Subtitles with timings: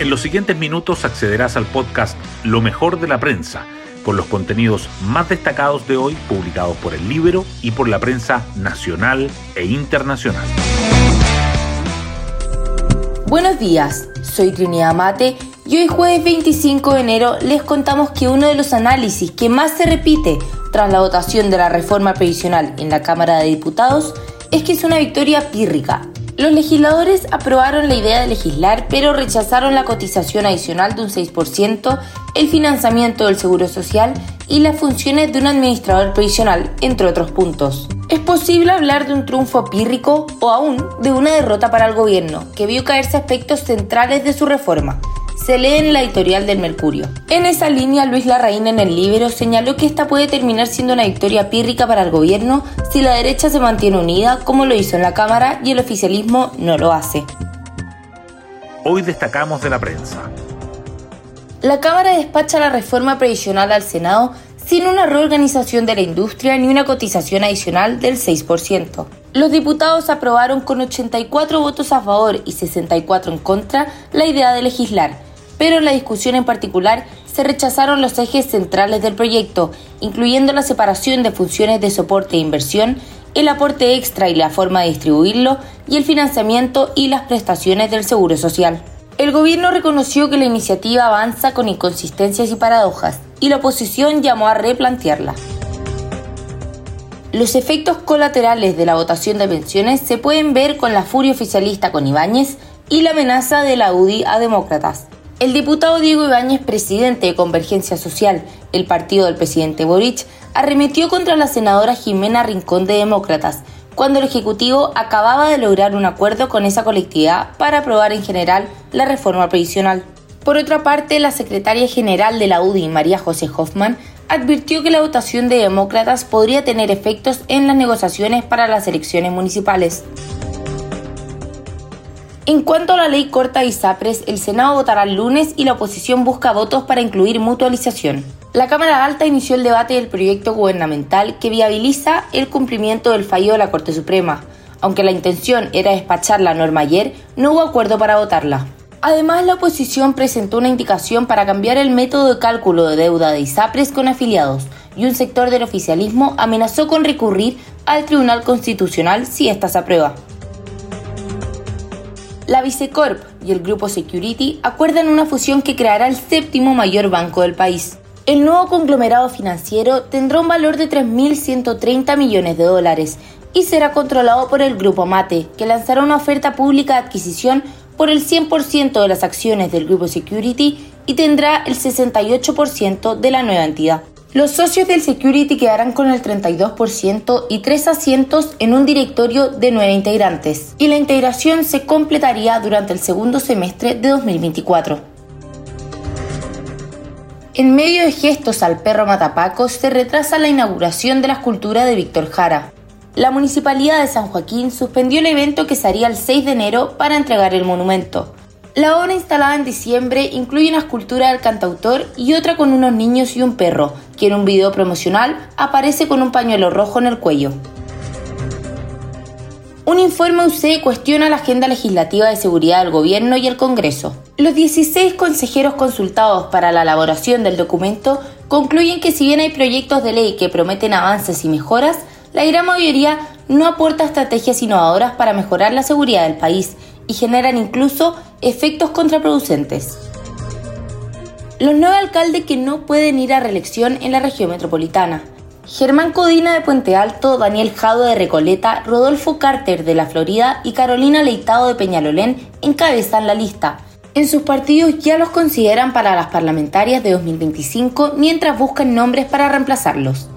[0.00, 3.66] En los siguientes minutos accederás al podcast Lo mejor de la prensa,
[4.04, 8.46] con los contenidos más destacados de hoy publicados por el libro y por la prensa
[8.54, 10.46] nacional e internacional.
[13.26, 18.46] Buenos días, soy Trinidad Mate y hoy jueves 25 de enero les contamos que uno
[18.46, 20.38] de los análisis que más se repite
[20.70, 24.14] tras la votación de la reforma previsional en la Cámara de Diputados
[24.52, 26.02] es que es una victoria pírrica
[26.38, 31.98] los legisladores aprobaron la idea de legislar, pero rechazaron la cotización adicional de un 6%,
[32.34, 34.14] el financiamiento del Seguro Social
[34.46, 37.88] y las funciones de un administrador previsional, entre otros puntos.
[38.08, 42.44] Es posible hablar de un triunfo pírrico o aún de una derrota para el gobierno,
[42.54, 45.00] que vio caerse aspectos centrales de su reforma,
[45.48, 47.08] se lee en la editorial del Mercurio.
[47.30, 51.04] En esa línea, Luis Larraín en el libro señaló que esta puede terminar siendo una
[51.04, 55.00] victoria pírrica para el gobierno si la derecha se mantiene unida, como lo hizo en
[55.00, 57.24] la Cámara, y el oficialismo no lo hace.
[58.84, 60.28] Hoy destacamos de la prensa.
[61.62, 66.68] La Cámara despacha la reforma previsional al Senado sin una reorganización de la industria ni
[66.68, 69.06] una cotización adicional del 6%.
[69.32, 74.60] Los diputados aprobaron con 84 votos a favor y 64 en contra la idea de
[74.60, 75.27] legislar,
[75.58, 80.62] pero en la discusión en particular se rechazaron los ejes centrales del proyecto, incluyendo la
[80.62, 82.96] separación de funciones de soporte e inversión,
[83.34, 88.04] el aporte extra y la forma de distribuirlo, y el financiamiento y las prestaciones del
[88.04, 88.82] Seguro Social.
[89.18, 94.48] El gobierno reconoció que la iniciativa avanza con inconsistencias y paradojas, y la oposición llamó
[94.48, 95.34] a replantearla.
[97.32, 101.92] Los efectos colaterales de la votación de pensiones se pueden ver con la furia oficialista
[101.92, 102.56] con Ibáñez
[102.88, 105.08] y la amenaza de la UDI a demócratas.
[105.40, 111.36] El diputado Diego Ibáñez, presidente de Convergencia Social, el partido del presidente Boric, arremetió contra
[111.36, 113.60] la senadora Jimena Rincón de Demócratas,
[113.94, 118.66] cuando el Ejecutivo acababa de lograr un acuerdo con esa colectividad para aprobar en general
[118.90, 120.02] la reforma previsional.
[120.42, 123.96] Por otra parte, la secretaria general de la UDI, María José Hoffman,
[124.28, 129.30] advirtió que la votación de demócratas podría tener efectos en las negociaciones para las elecciones
[129.30, 130.02] municipales.
[132.48, 135.74] En cuanto a la ley corta de ISAPRES, el Senado votará el lunes y la
[135.74, 138.24] oposición busca votos para incluir mutualización.
[138.54, 143.52] La Cámara Alta inició el debate del proyecto gubernamental que viabiliza el cumplimiento del fallo
[143.52, 144.44] de la Corte Suprema.
[144.80, 148.64] Aunque la intención era despachar la norma ayer, no hubo acuerdo para votarla.
[149.02, 153.40] Además, la oposición presentó una indicación para cambiar el método de cálculo de deuda de
[153.40, 154.62] ISAPRES con afiliados
[154.96, 160.14] y un sector del oficialismo amenazó con recurrir al Tribunal Constitucional si esta se aprueba.
[162.48, 167.42] La Vicecorp y el grupo Security acuerdan una fusión que creará el séptimo mayor banco
[167.42, 167.98] del país.
[168.24, 173.18] El nuevo conglomerado financiero tendrá un valor de 3.130 millones de dólares
[173.52, 177.62] y será controlado por el Grupo Mate, que lanzará una oferta pública de adquisición
[177.98, 183.42] por el 100% de las acciones del Grupo Security y tendrá el 68% de la
[183.42, 184.04] nueva entidad.
[184.34, 189.70] Los socios del Security quedarán con el 32% y tres asientos en un directorio de
[189.70, 195.00] nueve integrantes, y la integración se completaría durante el segundo semestre de 2024.
[197.54, 201.94] En medio de gestos al perro Matapaco se retrasa la inauguración de la escultura de
[201.94, 202.72] Víctor Jara.
[203.14, 206.98] La Municipalidad de San Joaquín suspendió el evento que se haría el 6 de enero
[206.98, 208.34] para entregar el monumento.
[208.74, 213.34] La obra instalada en diciembre incluye una escultura del cantautor y otra con unos niños
[213.36, 217.18] y un perro, que en un video promocional aparece con un pañuelo rojo en el
[217.18, 217.52] cuello.
[219.88, 224.14] Un informe UC cuestiona la agenda legislativa de seguridad del gobierno y el Congreso.
[224.36, 230.04] Los 16 consejeros consultados para la elaboración del documento concluyen que si bien hay proyectos
[230.04, 231.96] de ley que prometen avances y mejoras,
[232.34, 233.18] la gran mayoría
[233.48, 240.07] no aporta estrategias innovadoras para mejorar la seguridad del país y generan incluso efectos contraproducentes.
[241.60, 245.24] Los nueve alcaldes que no pueden ir a reelección en la región metropolitana.
[245.66, 250.72] Germán Codina de Puente Alto, Daniel Jado de Recoleta, Rodolfo Carter de la Florida y
[250.72, 253.80] Carolina Leitado de Peñalolén encabezan la lista.
[254.14, 259.48] En sus partidos ya los consideran para las parlamentarias de 2025 mientras buscan nombres para
[259.48, 260.28] reemplazarlos.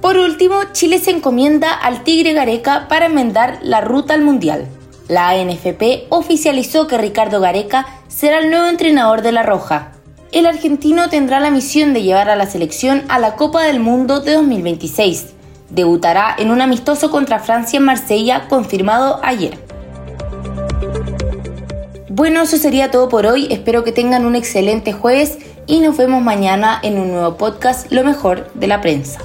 [0.00, 4.66] Por último, Chile se encomienda al Tigre Gareca para enmendar la ruta al Mundial.
[5.06, 9.92] La ANFP oficializó que Ricardo Gareca será el nuevo entrenador de La Roja.
[10.32, 14.20] El argentino tendrá la misión de llevar a la selección a la Copa del Mundo
[14.20, 15.32] de 2026.
[15.70, 19.58] Debutará en un amistoso contra Francia en Marsella, confirmado ayer.
[22.10, 23.48] Bueno, eso sería todo por hoy.
[23.50, 28.04] Espero que tengan un excelente jueves y nos vemos mañana en un nuevo podcast, Lo
[28.04, 29.20] mejor de la prensa.